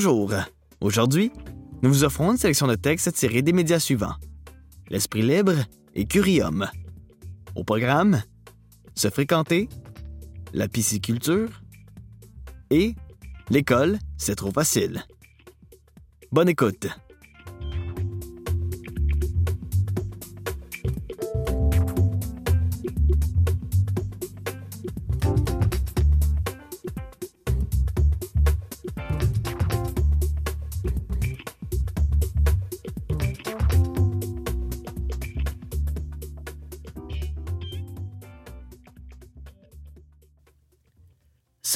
[0.00, 0.32] Bonjour.
[0.80, 1.32] Aujourd'hui,
[1.82, 4.14] nous vous offrons une sélection de textes tirés des médias suivants.
[4.90, 5.56] L'Esprit libre
[5.96, 6.70] et Curium.
[7.56, 8.22] Au programme,
[8.94, 9.68] Se fréquenter,
[10.54, 11.48] la pisciculture
[12.70, 12.94] et
[13.50, 15.02] L'école, c'est trop facile.
[16.30, 16.86] Bonne écoute.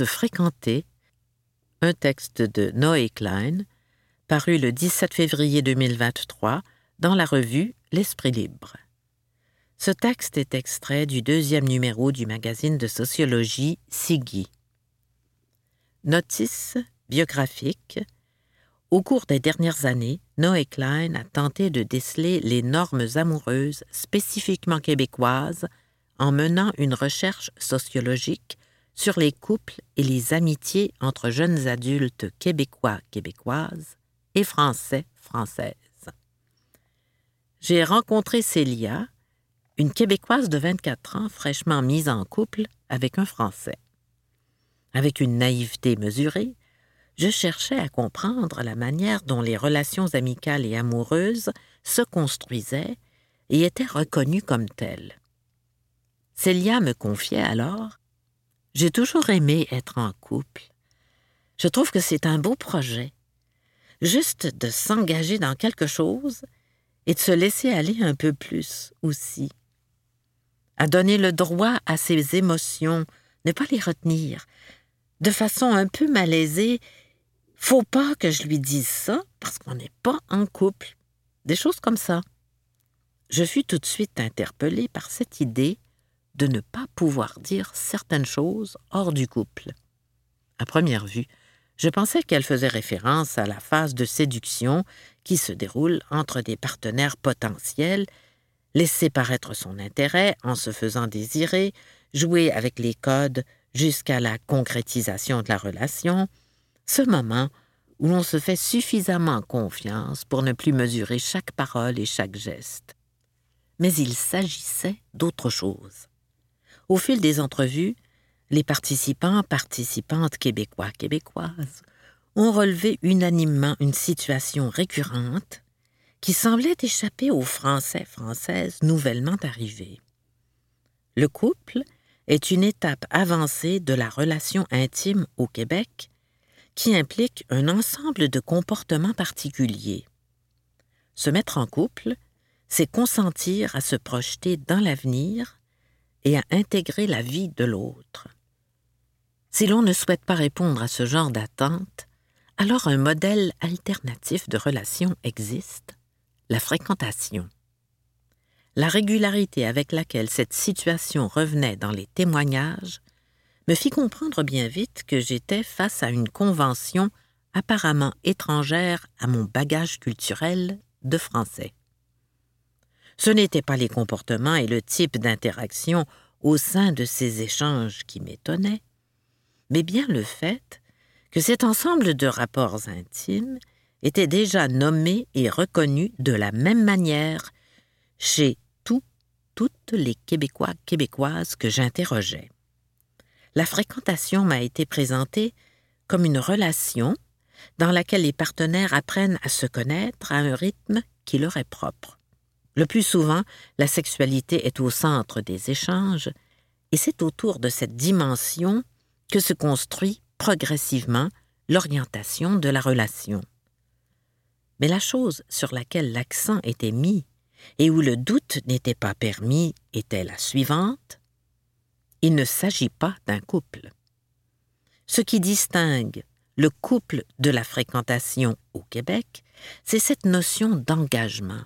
[0.04, 0.84] Fréquenter,
[1.80, 3.64] un texte de Noé Klein,
[4.28, 6.62] paru le 17 février 2023
[6.98, 8.76] dans la revue L'Esprit libre.
[9.76, 14.46] Ce texte est extrait du deuxième numéro du magazine de sociologie Siggy.
[16.04, 16.78] Notice
[17.08, 17.98] biographique.
[18.90, 24.78] Au cours des dernières années, Noé Klein a tenté de déceler les normes amoureuses spécifiquement
[24.78, 25.66] québécoises
[26.18, 28.58] en menant une recherche sociologique
[28.94, 33.96] sur les couples et les amitiés entre jeunes adultes québécois, québécoises
[34.34, 35.74] et français, françaises.
[37.60, 39.06] J'ai rencontré Célia,
[39.78, 43.78] une québécoise de 24 ans fraîchement mise en couple avec un français.
[44.94, 46.56] Avec une naïveté mesurée,
[47.16, 51.50] je cherchais à comprendre la manière dont les relations amicales et amoureuses
[51.84, 52.96] se construisaient
[53.48, 55.14] et étaient reconnues comme telles.
[56.34, 57.98] Célia me confiait alors
[58.74, 60.62] j'ai toujours aimé être en couple.
[61.58, 63.12] Je trouve que c'est un beau projet.
[64.00, 66.42] Juste de s'engager dans quelque chose
[67.06, 69.50] et de se laisser aller un peu plus aussi.
[70.76, 73.04] À donner le droit à ses émotions,
[73.44, 74.46] ne pas les retenir.
[75.20, 76.80] De façon un peu malaisée,
[77.54, 80.96] faut pas que je lui dise ça parce qu'on n'est pas en couple.
[81.44, 82.22] Des choses comme ça.
[83.28, 85.78] Je fus tout de suite interpellée par cette idée
[86.34, 89.72] de ne pas pouvoir dire certaines choses hors du couple.
[90.58, 91.26] À première vue,
[91.76, 94.84] je pensais qu'elle faisait référence à la phase de séduction
[95.24, 98.06] qui se déroule entre des partenaires potentiels,
[98.74, 101.72] laisser paraître son intérêt en se faisant désirer,
[102.14, 103.44] jouer avec les codes
[103.74, 106.28] jusqu'à la concrétisation de la relation,
[106.86, 107.48] ce moment
[107.98, 112.94] où l'on se fait suffisamment confiance pour ne plus mesurer chaque parole et chaque geste.
[113.78, 116.06] Mais il s'agissait d'autre chose.
[116.92, 117.96] Au fil des entrevues,
[118.50, 121.80] les participants, participantes québécois, québécoises,
[122.36, 125.62] ont relevé unanimement une situation récurrente
[126.20, 130.00] qui semblait échapper aux Français, Françaises nouvellement arrivés.
[131.16, 131.80] Le couple
[132.26, 136.10] est une étape avancée de la relation intime au Québec
[136.74, 140.04] qui implique un ensemble de comportements particuliers.
[141.14, 142.16] Se mettre en couple,
[142.68, 145.58] c'est consentir à se projeter dans l'avenir
[146.24, 148.28] et à intégrer la vie de l'autre.
[149.50, 152.06] Si l'on ne souhaite pas répondre à ce genre d'attente,
[152.56, 155.96] alors un modèle alternatif de relation existe,
[156.48, 157.48] la fréquentation.
[158.76, 163.02] La régularité avec laquelle cette situation revenait dans les témoignages
[163.68, 167.10] me fit comprendre bien vite que j'étais face à une convention
[167.52, 171.72] apparemment étrangère à mon bagage culturel de français.
[173.16, 176.04] Ce n'étaient pas les comportements et le type d'interaction
[176.40, 178.82] au sein de ces échanges qui m'étonnaient,
[179.70, 180.80] mais bien le fait
[181.30, 183.58] que cet ensemble de rapports intimes
[184.02, 187.50] était déjà nommé et reconnu de la même manière
[188.18, 189.02] chez tout,
[189.54, 192.50] toutes les Québécois québécoises que j'interrogeais.
[193.54, 195.54] La fréquentation m'a été présentée
[196.06, 197.14] comme une relation
[197.78, 202.18] dans laquelle les partenaires apprennent à se connaître à un rythme qui leur est propre.
[202.74, 203.42] Le plus souvent,
[203.78, 206.30] la sexualité est au centre des échanges,
[206.90, 208.82] et c'est autour de cette dimension
[209.30, 211.28] que se construit progressivement
[211.68, 213.40] l'orientation de la relation.
[214.80, 217.24] Mais la chose sur laquelle l'accent était mis
[217.78, 221.20] et où le doute n'était pas permis était la suivante.
[222.20, 223.90] Il ne s'agit pas d'un couple.
[225.06, 226.24] Ce qui distingue
[226.56, 229.42] le couple de la fréquentation au Québec,
[229.84, 231.62] c'est cette notion d'engagement.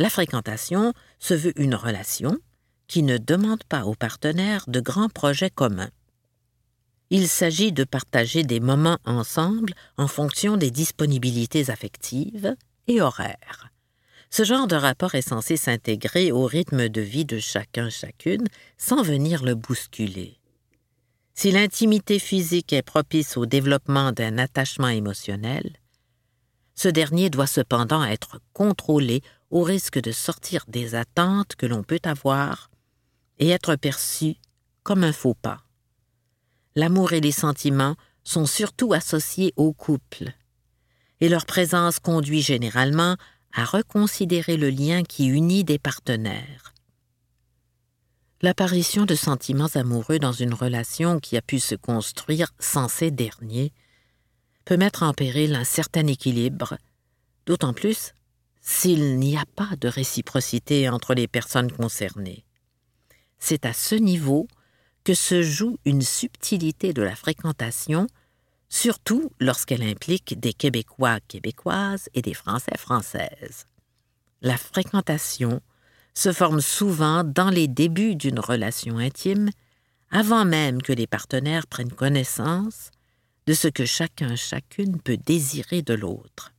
[0.00, 2.38] La fréquentation se veut une relation
[2.86, 5.90] qui ne demande pas aux partenaires de grands projets communs.
[7.10, 12.56] Il s'agit de partager des moments ensemble en fonction des disponibilités affectives
[12.86, 13.68] et horaires.
[14.30, 18.46] Ce genre de rapport est censé s'intégrer au rythme de vie de chacun chacune
[18.78, 20.38] sans venir le bousculer.
[21.34, 25.76] Si l'intimité physique est propice au développement d'un attachement émotionnel,
[26.74, 29.20] ce dernier doit cependant être contrôlé
[29.50, 32.70] au risque de sortir des attentes que l'on peut avoir
[33.38, 34.36] et être perçu
[34.82, 35.64] comme un faux pas.
[36.76, 40.32] L'amour et les sentiments sont surtout associés au couple,
[41.20, 43.16] et leur présence conduit généralement
[43.52, 46.74] à reconsidérer le lien qui unit des partenaires.
[48.42, 53.72] L'apparition de sentiments amoureux dans une relation qui a pu se construire sans ces derniers
[54.64, 56.78] peut mettre en péril un certain équilibre,
[57.44, 58.14] d'autant plus
[58.60, 62.44] s'il n'y a pas de réciprocité entre les personnes concernées.
[63.38, 64.48] C'est à ce niveau
[65.04, 68.06] que se joue une subtilité de la fréquentation,
[68.68, 73.66] surtout lorsqu'elle implique des Québécois québécoises et des Français françaises.
[74.42, 75.60] La fréquentation
[76.14, 79.50] se forme souvent dans les débuts d'une relation intime,
[80.10, 82.90] avant même que les partenaires prennent connaissance
[83.46, 86.52] de ce que chacun chacune peut désirer de l'autre.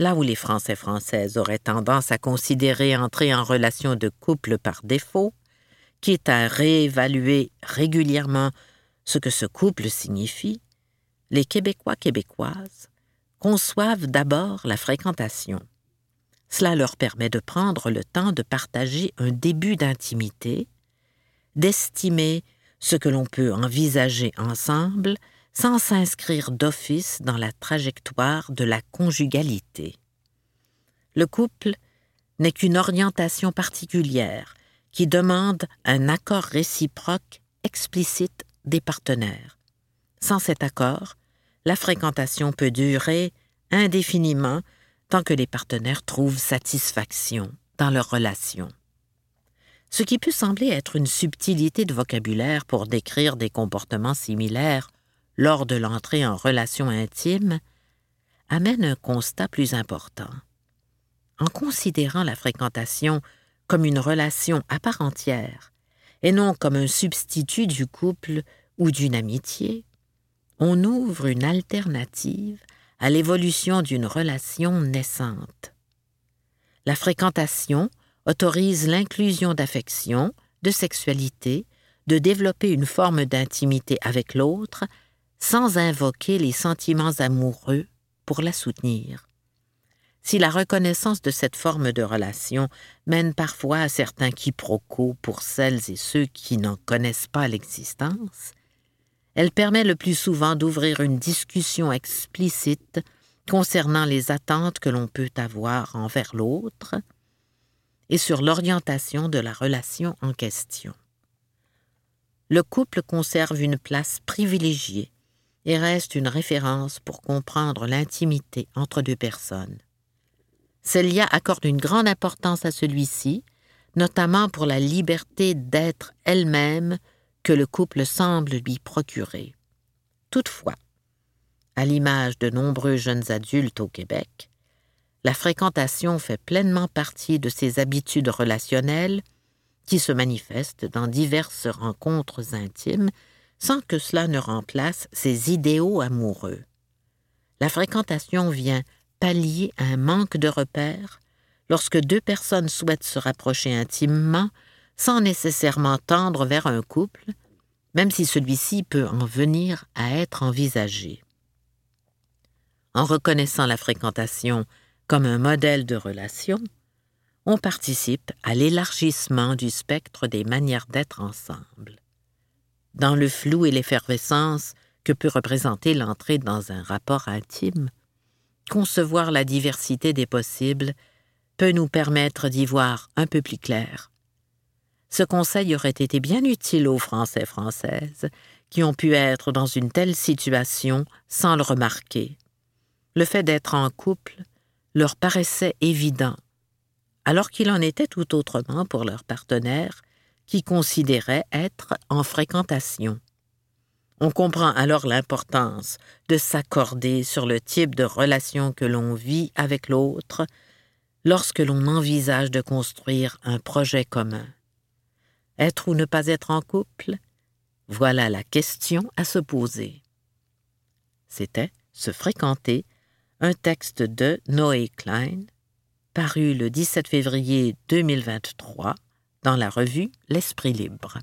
[0.00, 4.80] Là où les Français françaises auraient tendance à considérer entrer en relation de couple par
[4.82, 5.34] défaut,
[6.00, 8.50] quitte à réévaluer régulièrement
[9.04, 10.62] ce que ce couple signifie,
[11.30, 12.88] les Québécois québécoises
[13.40, 15.60] conçoivent d'abord la fréquentation.
[16.48, 20.66] Cela leur permet de prendre le temps de partager un début d'intimité,
[21.56, 22.42] d'estimer
[22.78, 25.16] ce que l'on peut envisager ensemble
[25.52, 29.96] sans s'inscrire d'office dans la trajectoire de la conjugalité.
[31.14, 31.74] Le couple
[32.38, 34.54] n'est qu'une orientation particulière
[34.92, 39.58] qui demande un accord réciproque explicite des partenaires.
[40.20, 41.14] Sans cet accord,
[41.64, 43.32] la fréquentation peut durer
[43.70, 44.60] indéfiniment
[45.08, 48.68] tant que les partenaires trouvent satisfaction dans leur relation.
[49.90, 54.88] Ce qui peut sembler être une subtilité de vocabulaire pour décrire des comportements similaires
[55.40, 57.60] lors de l'entrée en relation intime
[58.50, 60.28] amène un constat plus important.
[61.38, 63.22] En considérant la fréquentation
[63.66, 65.72] comme une relation à part entière,
[66.22, 68.42] et non comme un substitut du couple
[68.76, 69.86] ou d'une amitié,
[70.58, 72.60] on ouvre une alternative
[72.98, 75.72] à l'évolution d'une relation naissante.
[76.84, 77.88] La fréquentation
[78.26, 81.64] autorise l'inclusion d'affection, de sexualité,
[82.08, 84.84] de développer une forme d'intimité avec l'autre
[85.40, 87.86] sans invoquer les sentiments amoureux
[88.26, 89.28] pour la soutenir.
[90.22, 92.68] Si la reconnaissance de cette forme de relation
[93.06, 98.52] mène parfois à certains quiproquos pour celles et ceux qui n'en connaissent pas l'existence,
[99.34, 103.00] elle permet le plus souvent d'ouvrir une discussion explicite
[103.48, 106.96] concernant les attentes que l'on peut avoir envers l'autre
[108.10, 110.92] et sur l'orientation de la relation en question.
[112.50, 115.10] Le couple conserve une place privilégiée
[115.64, 119.78] et reste une référence pour comprendre l'intimité entre deux personnes.
[120.82, 123.44] Célia accorde une grande importance à celui-ci,
[123.96, 126.98] notamment pour la liberté d'être elle-même
[127.42, 129.54] que le couple semble lui procurer.
[130.30, 130.76] Toutefois,
[131.76, 134.50] à l'image de nombreux jeunes adultes au Québec,
[135.24, 139.22] la fréquentation fait pleinement partie de ces habitudes relationnelles
[139.86, 143.10] qui se manifestent dans diverses rencontres intimes
[143.60, 146.64] sans que cela ne remplace ses idéaux amoureux.
[147.60, 148.82] La fréquentation vient
[149.20, 151.20] pallier un manque de repères
[151.68, 154.50] lorsque deux personnes souhaitent se rapprocher intimement
[154.96, 157.24] sans nécessairement tendre vers un couple,
[157.94, 161.22] même si celui-ci peut en venir à être envisagé.
[162.94, 164.64] En reconnaissant la fréquentation
[165.06, 166.58] comme un modèle de relation,
[167.46, 171.99] on participe à l'élargissement du spectre des manières d'être ensemble.
[172.94, 177.90] Dans le flou et l'effervescence que peut représenter l'entrée dans un rapport intime,
[178.70, 180.92] concevoir la diversité des possibles
[181.56, 184.10] peut nous permettre d'y voir un peu plus clair.
[185.10, 188.28] Ce conseil aurait été bien utile aux Français françaises
[188.70, 192.38] qui ont pu être dans une telle situation sans le remarquer.
[193.16, 194.36] Le fait d'être en couple
[194.94, 196.36] leur paraissait évident,
[197.24, 200.02] alors qu'il en était tout autrement pour leurs partenaires
[200.50, 203.20] qui considéraient être en fréquentation.
[204.20, 205.96] On comprend alors l'importance
[206.28, 210.44] de s'accorder sur le type de relation que l'on vit avec l'autre
[211.24, 214.44] lorsque l'on envisage de construire un projet commun.
[215.56, 217.14] Être ou ne pas être en couple
[217.86, 220.02] Voilà la question à se poser.
[221.28, 222.84] C'était Se fréquenter,
[223.38, 225.42] un texte de Noé Klein,
[226.12, 228.96] paru le 17 février 2023
[229.42, 231.18] dans la revue L'Esprit libre.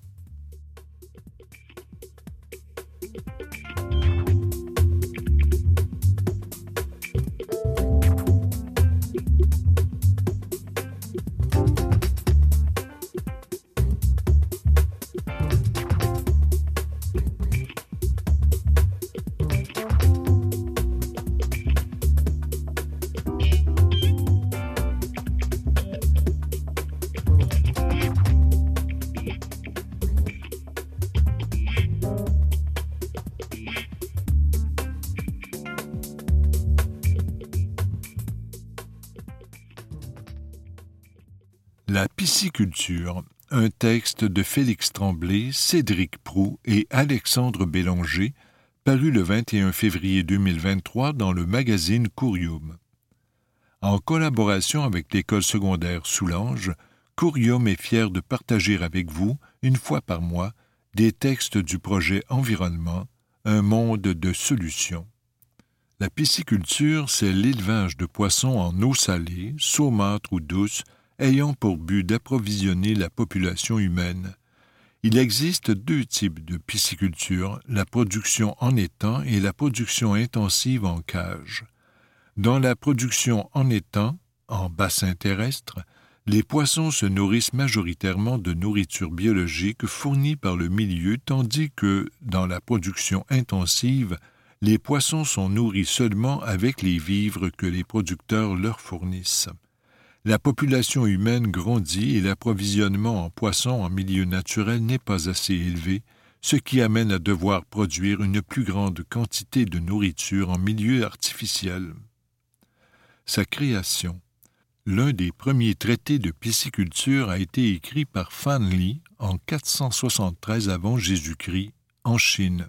[42.38, 48.36] Pisciculture, un texte de Félix Tremblay, Cédric Prou et Alexandre Bélanger,
[48.84, 52.78] paru le 21 février 2023 dans le magazine Courium.
[53.82, 56.74] En collaboration avec l'école secondaire Soulanges,
[57.16, 60.52] Courium est fier de partager avec vous, une fois par mois,
[60.94, 63.08] des textes du projet Environnement,
[63.46, 65.08] un monde de solutions.
[66.00, 70.84] La pisciculture, c'est l'élevage de poissons en eau salée, saumâtre ou douce,
[71.20, 74.36] ayant pour but d'approvisionner la population humaine.
[75.04, 81.02] Il existe deux types de pisciculture, la production en étang et la production intensive en
[81.02, 81.66] cage.
[82.36, 85.80] Dans la production en étang, en bassin terrestre,
[86.26, 92.46] les poissons se nourrissent majoritairement de nourriture biologique fournie par le milieu, tandis que, dans
[92.46, 94.18] la production intensive,
[94.62, 99.50] les poissons sont nourris seulement avec les vivres que les producteurs leur fournissent.
[100.28, 106.04] La population humaine grandit et l'approvisionnement en poissons en milieu naturel n'est pas assez élevé,
[106.42, 111.94] ce qui amène à devoir produire une plus grande quantité de nourriture en milieu artificiel.
[113.26, 114.20] Sa création
[114.86, 120.98] L'un des premiers traités de pisciculture a été écrit par Fan Li en 473 avant
[120.98, 121.72] Jésus-Christ
[122.04, 122.68] en Chine.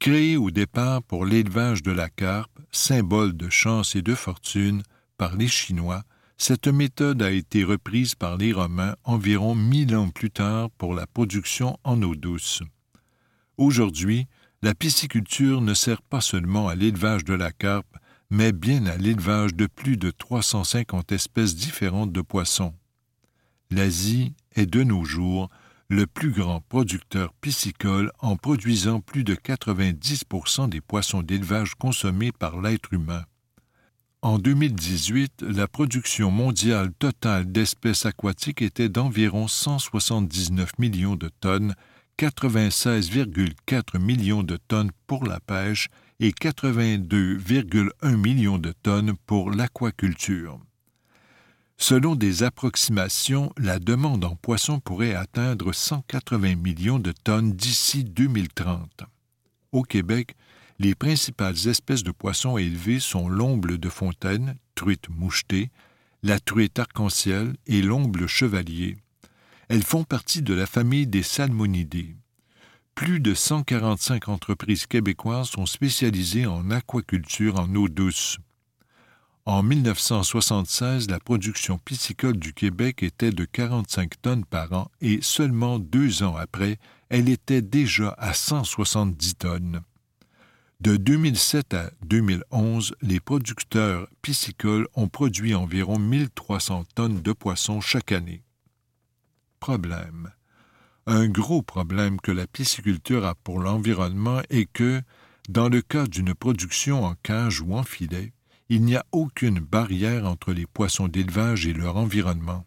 [0.00, 4.82] Créé au départ pour l'élevage de la carpe, symbole de chance et de fortune,
[5.16, 6.02] par les Chinois,
[6.42, 11.06] cette méthode a été reprise par les Romains environ mille ans plus tard pour la
[11.06, 12.64] production en eau douce.
[13.58, 14.26] Aujourd'hui,
[14.60, 17.96] la pisciculture ne sert pas seulement à l'élevage de la carpe,
[18.28, 22.74] mais bien à l'élevage de plus de 350 espèces différentes de poissons.
[23.70, 25.48] L'Asie est de nos jours
[25.86, 32.60] le plus grand producteur piscicole en produisant plus de 90% des poissons d'élevage consommés par
[32.60, 33.22] l'être humain.
[34.24, 41.74] En 2018, la production mondiale totale d'espèces aquatiques était d'environ 179 millions de tonnes,
[42.20, 45.88] 96,4 millions de tonnes pour la pêche
[46.20, 50.60] et 82,1 millions de tonnes pour l'aquaculture.
[51.76, 59.02] Selon des approximations, la demande en poissons pourrait atteindre 180 millions de tonnes d'ici 2030.
[59.72, 60.36] Au Québec,
[60.82, 65.70] les principales espèces de poissons élevées sont l'omble de fontaine, truite mouchetée,
[66.22, 68.96] la truite arc-en-ciel et l'omble chevalier.
[69.68, 72.16] Elles font partie de la famille des salmonidés
[72.94, 78.38] plus de 145 entreprises québécoises sont spécialisées en aquaculture en eau douce.
[79.44, 85.78] En 1976, la production piscicole du Québec était de 45 tonnes par an et seulement
[85.78, 89.80] deux ans après, elle était déjà à 170 tonnes.
[90.82, 98.10] De 2007 à 2011, les producteurs piscicoles ont produit environ 1300 tonnes de poissons chaque
[98.10, 98.42] année.
[99.60, 100.32] Problème.
[101.06, 105.00] Un gros problème que la pisciculture a pour l'environnement est que,
[105.48, 108.32] dans le cas d'une production en cage ou en filet,
[108.68, 112.66] il n'y a aucune barrière entre les poissons d'élevage et leur environnement.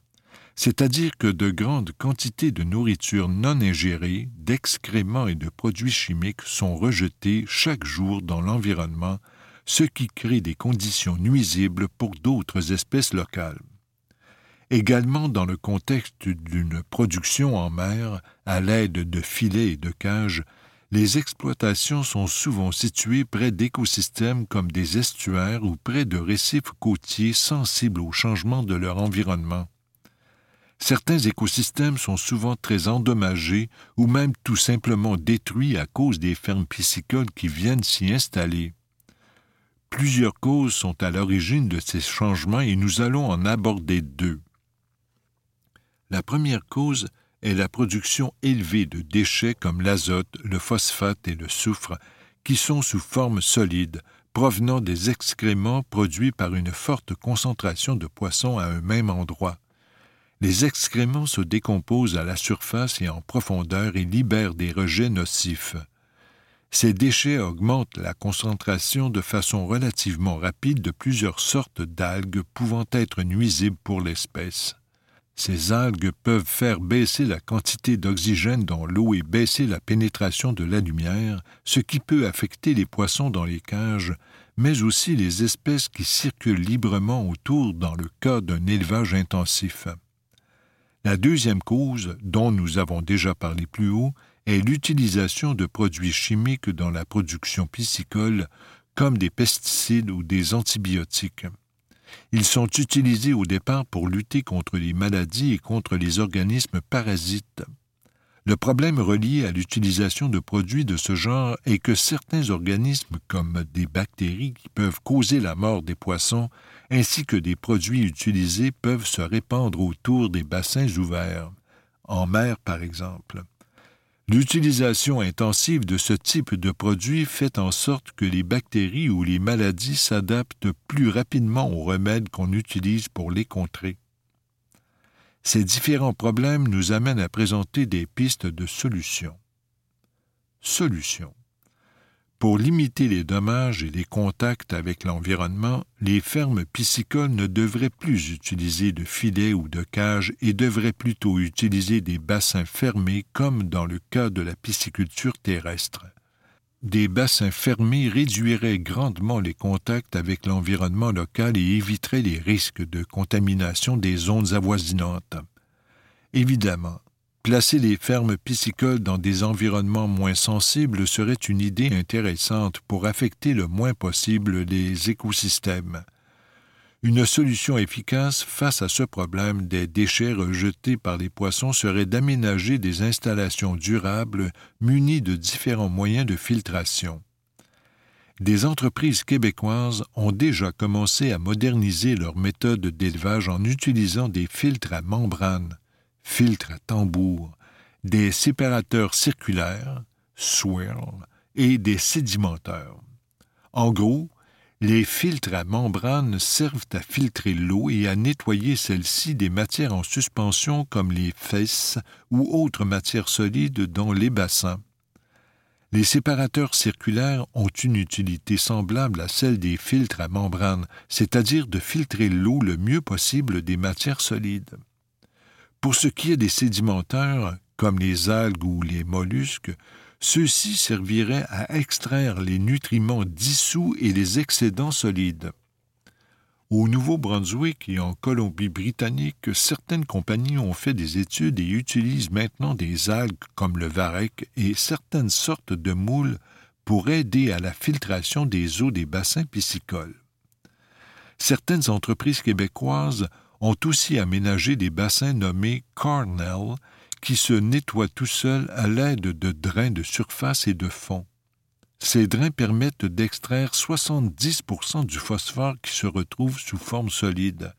[0.56, 6.76] C'est-à-dire que de grandes quantités de nourriture non ingérée, d'excréments et de produits chimiques sont
[6.76, 9.20] rejetés chaque jour dans l'environnement,
[9.66, 13.60] ce qui crée des conditions nuisibles pour d'autres espèces locales.
[14.72, 20.44] Également dans le contexte d'une production en mer, à l'aide de filets et de cages,
[20.92, 27.34] les exploitations sont souvent situées près d'écosystèmes comme des estuaires ou près de récifs côtiers
[27.34, 29.68] sensibles au changement de leur environnement.
[30.88, 36.68] Certains écosystèmes sont souvent très endommagés ou même tout simplement détruits à cause des fermes
[36.68, 38.76] piscicoles qui viennent s'y installer.
[39.90, 44.40] Plusieurs causes sont à l'origine de ces changements et nous allons en aborder deux.
[46.12, 47.08] La première cause
[47.42, 51.98] est la production élevée de déchets comme l'azote, le phosphate et le soufre,
[52.44, 58.60] qui sont sous forme solide, provenant des excréments produits par une forte concentration de poissons
[58.60, 59.58] à un même endroit.
[60.46, 65.76] Les excréments se décomposent à la surface et en profondeur et libèrent des rejets nocifs.
[66.70, 73.24] Ces déchets augmentent la concentration de façon relativement rapide de plusieurs sortes d'algues pouvant être
[73.24, 74.76] nuisibles pour l'espèce.
[75.36, 80.64] Ces algues peuvent faire baisser la quantité d'oxygène dans l'eau et baisser la pénétration de
[80.64, 84.14] la lumière, ce qui peut affecter les poissons dans les cages,
[84.58, 89.88] mais aussi les espèces qui circulent librement autour dans le cas d'un élevage intensif.
[91.06, 94.16] La deuxième cause, dont nous avons déjà parlé plus haut,
[94.48, 98.48] est l'utilisation de produits chimiques dans la production piscicole,
[98.96, 101.46] comme des pesticides ou des antibiotiques.
[102.32, 107.64] Ils sont utilisés au départ pour lutter contre les maladies et contre les organismes parasites.
[108.48, 113.64] Le problème relié à l'utilisation de produits de ce genre est que certains organismes, comme
[113.76, 116.50] des bactéries qui peuvent causer la mort des poissons,
[116.90, 121.52] ainsi que des produits utilisés peuvent se répandre autour des bassins ouverts,
[122.04, 123.44] en mer par exemple.
[124.28, 129.38] L'utilisation intensive de ce type de produits fait en sorte que les bactéries ou les
[129.38, 133.98] maladies s'adaptent plus rapidement aux remèdes qu'on utilise pour les contrer.
[135.44, 139.38] Ces différents problèmes nous amènent à présenter des pistes de solutions.
[140.60, 141.36] Solutions.
[142.40, 148.32] Pour limiter les dommages et les contacts avec l'environnement, les fermes piscicoles ne devraient plus
[148.32, 153.86] utiliser de filets ou de cages et devraient plutôt utiliser des bassins fermés comme dans
[153.86, 156.06] le cas de la pisciculture terrestre.
[156.84, 163.04] Des bassins fermés réduiraient grandement les contacts avec l'environnement local et éviteraient les risques de
[163.04, 165.38] contamination des zones avoisinantes.
[166.34, 167.00] Évidemment,
[167.46, 173.54] Placer les fermes piscicoles dans des environnements moins sensibles serait une idée intéressante pour affecter
[173.54, 176.04] le moins possible les écosystèmes.
[177.04, 182.80] Une solution efficace face à ce problème des déchets rejetés par les poissons serait d'aménager
[182.80, 187.22] des installations durables munies de différents moyens de filtration.
[188.40, 194.94] Des entreprises québécoises ont déjà commencé à moderniser leurs méthodes d'élevage en utilisant des filtres
[194.94, 195.78] à membrane
[196.26, 197.58] filtres à tambour,
[198.04, 200.04] des séparateurs circulaires,
[200.36, 203.00] swirl, et des sédimenteurs.
[203.72, 204.30] En gros,
[204.82, 210.04] les filtres à membrane servent à filtrer l'eau et à nettoyer celle-ci des matières en
[210.04, 211.98] suspension comme les fesses
[212.32, 214.82] ou autres matières solides dans les bassins.
[215.94, 221.80] Les séparateurs circulaires ont une utilité semblable à celle des filtres à membrane, c'est-à-dire de
[221.80, 224.76] filtrer l'eau le mieux possible des matières solides.
[225.86, 229.72] Pour ce qui est des sédimentaires, comme les algues ou les mollusques,
[230.20, 235.52] ceux-ci serviraient à extraire les nutriments dissous et les excédents solides.
[236.72, 243.12] Au Nouveau-Brunswick et en Colombie-Britannique, certaines compagnies ont fait des études et utilisent maintenant des
[243.12, 246.40] algues comme le varech et certaines sortes de moules
[246.84, 250.20] pour aider à la filtration des eaux des bassins piscicoles.
[251.38, 253.28] Certaines entreprises québécoises
[253.62, 256.76] ont aussi aménagé des bassins nommés Carnell
[257.22, 261.26] qui se nettoient tout seuls à l'aide de drains de surface et de fond.
[262.00, 267.74] Ces drains permettent d'extraire 70% du phosphore qui se retrouve sous forme solide.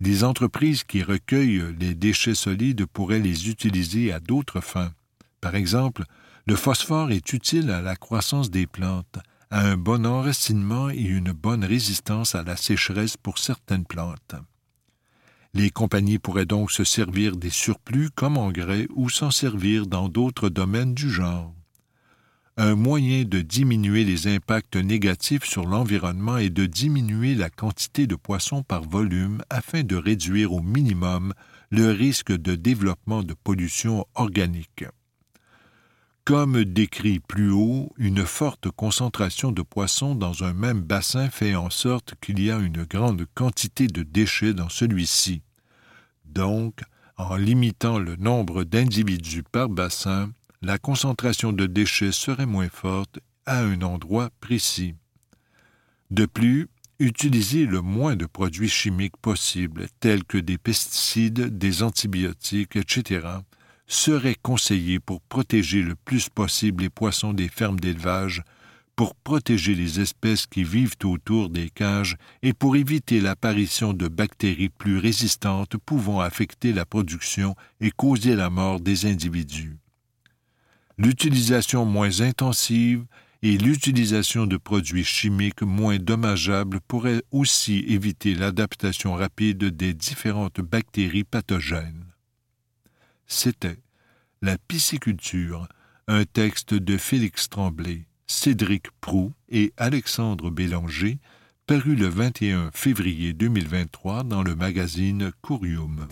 [0.00, 4.92] Les entreprises qui recueillent les déchets solides pourraient les utiliser à d'autres fins.
[5.40, 6.04] Par exemple,
[6.46, 9.18] le phosphore est utile à la croissance des plantes,
[9.50, 14.34] à un bon enracinement et une bonne résistance à la sécheresse pour certaines plantes.
[15.56, 20.50] Les compagnies pourraient donc se servir des surplus comme engrais ou s'en servir dans d'autres
[20.50, 21.54] domaines du genre.
[22.58, 28.16] Un moyen de diminuer les impacts négatifs sur l'environnement est de diminuer la quantité de
[28.16, 31.32] poissons par volume afin de réduire au minimum
[31.70, 34.84] le risque de développement de pollution organique.
[36.26, 41.70] Comme décrit plus haut, une forte concentration de poissons dans un même bassin fait en
[41.70, 45.42] sorte qu'il y a une grande quantité de déchets dans celui-ci.
[46.24, 46.80] Donc,
[47.16, 53.60] en limitant le nombre d'individus par bassin, la concentration de déchets serait moins forte à
[53.60, 54.96] un endroit précis.
[56.10, 56.66] De plus,
[56.98, 63.20] utiliser le moins de produits chimiques possibles, tels que des pesticides, des antibiotiques, etc.,
[63.86, 68.42] serait conseillé pour protéger le plus possible les poissons des fermes d'élevage
[68.96, 74.70] pour protéger les espèces qui vivent autour des cages et pour éviter l'apparition de bactéries
[74.70, 79.76] plus résistantes pouvant affecter la production et causer la mort des individus.
[80.96, 83.04] L'utilisation moins intensive
[83.42, 91.24] et l'utilisation de produits chimiques moins dommageables pourraient aussi éviter l'adaptation rapide des différentes bactéries
[91.24, 92.05] pathogènes.
[93.26, 93.78] C'était
[94.40, 95.68] La pisciculture,
[96.06, 101.18] un texte de Félix Tremblay, Cédric Prou et Alexandre Bélanger,
[101.66, 106.06] paru le 21 février 2023 dans le magazine Courium.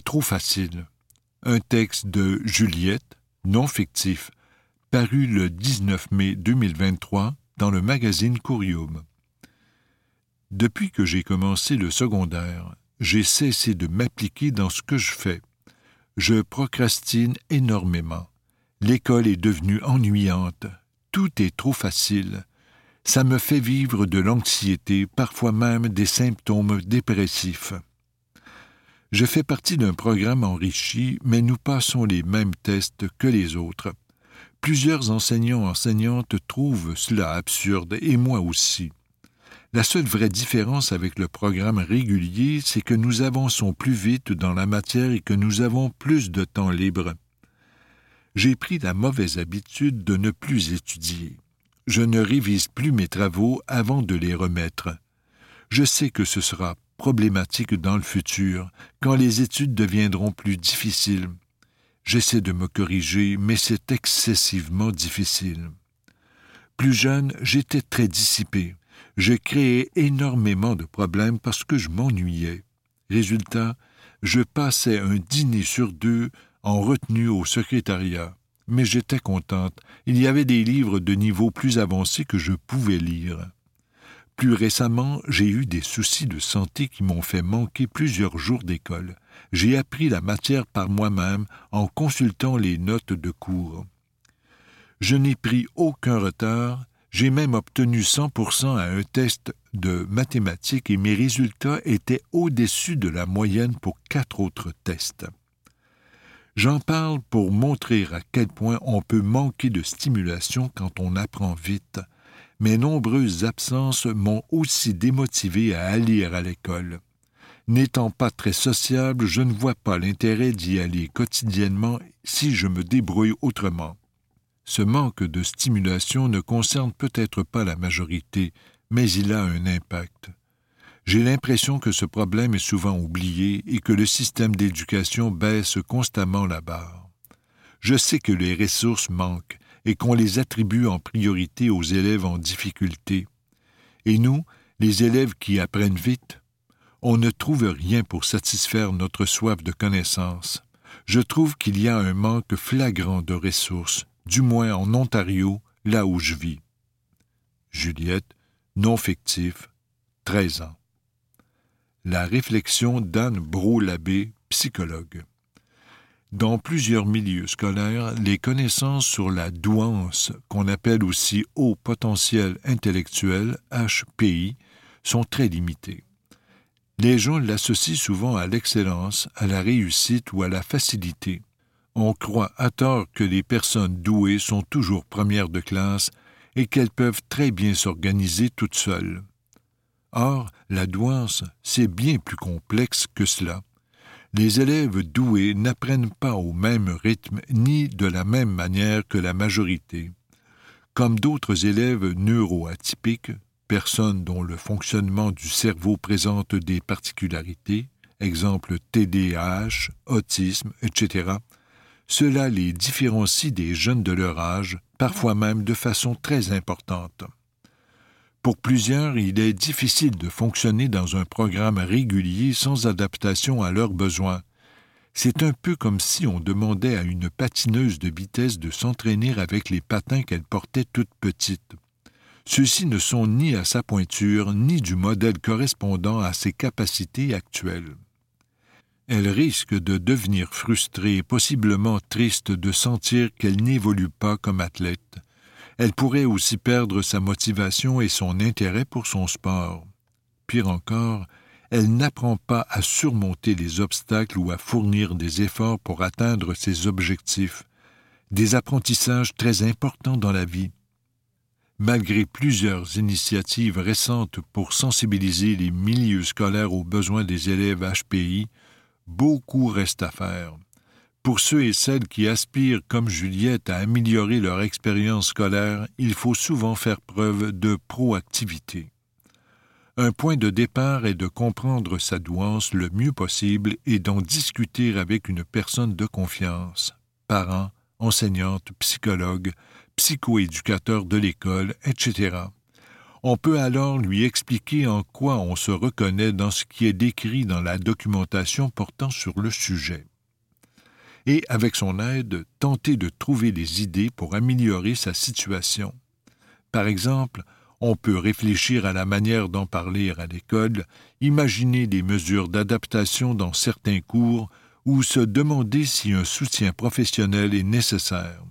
[0.00, 0.86] Trop facile.
[1.44, 4.30] Un texte de Juliette, non fictif,
[4.90, 9.02] paru le 19 mai 2023 dans le magazine Courium.
[10.50, 15.40] Depuis que j'ai commencé le secondaire, j'ai cessé de m'appliquer dans ce que je fais.
[16.16, 18.28] Je procrastine énormément.
[18.80, 20.66] L'école est devenue ennuyante.
[21.12, 22.44] Tout est trop facile.
[23.04, 27.74] Ça me fait vivre de l'anxiété, parfois même des symptômes dépressifs.
[29.14, 33.92] Je fais partie d'un programme enrichi, mais nous passons les mêmes tests que les autres.
[34.60, 38.90] Plusieurs enseignants enseignantes trouvent cela absurde, et moi aussi.
[39.72, 44.52] La seule vraie différence avec le programme régulier, c'est que nous avançons plus vite dans
[44.52, 47.14] la matière et que nous avons plus de temps libre.
[48.34, 51.36] J'ai pris la mauvaise habitude de ne plus étudier.
[51.86, 54.88] Je ne révise plus mes travaux avant de les remettre.
[55.70, 61.28] Je sais que ce sera problématique dans le futur, quand les études deviendront plus difficiles.
[62.04, 65.70] J'essaie de me corriger, mais c'est excessivement difficile.
[66.76, 68.76] Plus jeune, j'étais très dissipé
[69.16, 72.64] je créais énormément de problèmes parce que je m'ennuyais.
[73.10, 73.76] Résultat,
[74.22, 76.30] je passais un dîner sur deux
[76.62, 78.36] en retenue au secrétariat.
[78.66, 79.78] Mais j'étais contente.
[80.06, 83.50] Il y avait des livres de niveau plus avancé que je pouvais lire.
[84.36, 89.16] Plus récemment, j'ai eu des soucis de santé qui m'ont fait manquer plusieurs jours d'école.
[89.52, 93.86] J'ai appris la matière par moi-même en consultant les notes de cours.
[95.00, 100.96] Je n'ai pris aucun retard j'ai même obtenu 100% à un test de mathématiques et
[100.96, 105.24] mes résultats étaient au-dessus de la moyenne pour quatre autres tests.
[106.56, 111.54] J'en parle pour montrer à quel point on peut manquer de stimulation quand on apprend
[111.54, 112.00] vite.
[112.60, 117.00] Mes nombreuses absences m'ont aussi démotivé à aller à l'école.
[117.66, 122.84] N'étant pas très sociable, je ne vois pas l'intérêt d'y aller quotidiennement si je me
[122.84, 123.96] débrouille autrement.
[124.64, 128.52] Ce manque de stimulation ne concerne peut-être pas la majorité,
[128.90, 130.30] mais il a un impact.
[131.06, 136.46] J'ai l'impression que ce problème est souvent oublié et que le système d'éducation baisse constamment
[136.46, 137.10] la barre.
[137.80, 142.38] Je sais que les ressources manquent et qu'on les attribue en priorité aux élèves en
[142.38, 143.26] difficulté.
[144.04, 144.44] Et nous,
[144.80, 146.40] les élèves qui apprennent vite,
[147.02, 150.62] on ne trouve rien pour satisfaire notre soif de connaissance.
[151.06, 156.06] Je trouve qu'il y a un manque flagrant de ressources, du moins en Ontario, là
[156.06, 156.60] où je vis.
[157.70, 158.32] Juliette,
[158.76, 159.68] non fictif,
[160.24, 160.76] 13 ans.
[162.04, 165.24] La réflexion d'Anne Brault-Labbé, psychologue.
[166.34, 173.56] Dans plusieurs milieux scolaires, les connaissances sur la douance, qu'on appelle aussi haut potentiel intellectuel,
[173.72, 174.56] HPI,
[175.02, 176.04] sont très limitées.
[176.98, 181.40] Les gens l'associent souvent à l'excellence, à la réussite ou à la facilité
[181.94, 186.10] on croit à tort que les personnes douées sont toujours premières de classe
[186.56, 189.22] et qu'elles peuvent très bien s'organiser toutes seules.
[190.12, 193.62] Or, la douance, c'est bien plus complexe que cela.
[194.36, 199.32] Les élèves doués n'apprennent pas au même rythme ni de la même manière que la
[199.32, 200.10] majorité.
[200.92, 203.30] Comme d'autres élèves neuroatypiques,
[203.68, 207.86] personnes dont le fonctionnement du cerveau présente des particularités,
[208.18, 211.30] exemple TDAH, autisme, etc.,
[212.08, 217.22] cela les différencie des jeunes de leur âge, parfois même de façon très importante.
[218.44, 223.94] Pour plusieurs, il est difficile de fonctionner dans un programme régulier sans adaptation à leurs
[223.94, 224.42] besoins.
[225.14, 229.70] C'est un peu comme si on demandait à une patineuse de vitesse de s'entraîner avec
[229.70, 231.72] les patins qu'elle portait toute petite.
[232.46, 237.96] Ceux-ci ne sont ni à sa pointure, ni du modèle correspondant à ses capacités actuelles
[239.06, 245.18] elle risque de devenir frustrée et possiblement triste de sentir qu'elle n'évolue pas comme athlète.
[245.78, 249.86] Elle pourrait aussi perdre sa motivation et son intérêt pour son sport.
[250.46, 251.26] Pire encore,
[251.70, 256.86] elle n'apprend pas à surmonter les obstacles ou à fournir des efforts pour atteindre ses
[256.86, 257.64] objectifs,
[258.30, 260.70] des apprentissages très importants dans la vie.
[261.78, 268.46] Malgré plusieurs initiatives récentes pour sensibiliser les milieux scolaires aux besoins des élèves HPI,
[269.08, 270.56] beaucoup reste à faire.
[271.24, 276.34] Pour ceux et celles qui aspirent, comme Juliette, à améliorer leur expérience scolaire, il faut
[276.34, 278.90] souvent faire preuve de proactivité.
[279.96, 284.98] Un point de départ est de comprendre sa douance le mieux possible et d'en discuter
[284.98, 286.92] avec une personne de confiance,
[287.26, 289.50] parents, enseignante, psychologue,
[289.96, 292.36] psychoéducateur de l'école, etc.
[293.22, 297.46] On peut alors lui expliquer en quoi on se reconnaît dans ce qui est décrit
[297.46, 300.04] dans la documentation portant sur le sujet.
[301.26, 305.94] Et, avec son aide, tenter de trouver des idées pour améliorer sa situation.
[306.70, 307.42] Par exemple,
[307.80, 310.84] on peut réfléchir à la manière d'en parler à l'école,
[311.20, 314.50] imaginer des mesures d'adaptation dans certains cours
[314.84, 318.42] ou se demander si un soutien professionnel est nécessaire.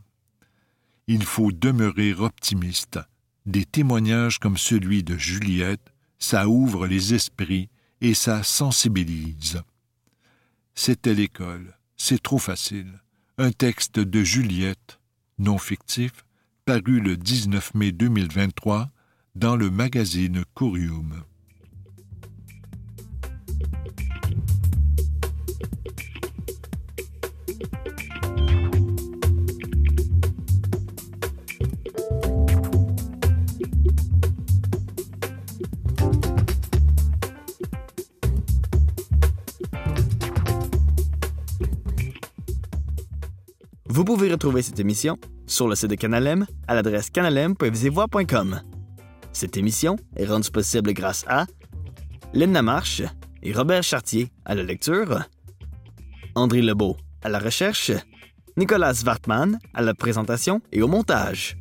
[1.07, 2.99] Il faut demeurer optimiste.
[3.45, 7.69] Des témoignages comme celui de Juliette, ça ouvre les esprits
[8.01, 9.61] et ça sensibilise.
[10.75, 13.01] C'était l'école, c'est trop facile.
[13.37, 14.99] Un texte de Juliette,
[15.39, 16.25] non fictif,
[16.65, 18.89] paru le 19 mai 2023
[19.35, 21.23] dans le magazine Curium.
[43.95, 48.59] Vous pouvez retrouver cette émission sur le site de Canalem à l'adresse canalem.visivoix.com.
[49.31, 51.45] Cette émission est rendue possible grâce à
[52.33, 53.03] Linda Marche
[53.43, 55.19] et Robert Chartier à la lecture,
[56.33, 57.91] André Lebeau à la recherche,
[58.57, 61.55] Nicolas Wartman à la présentation et au montage.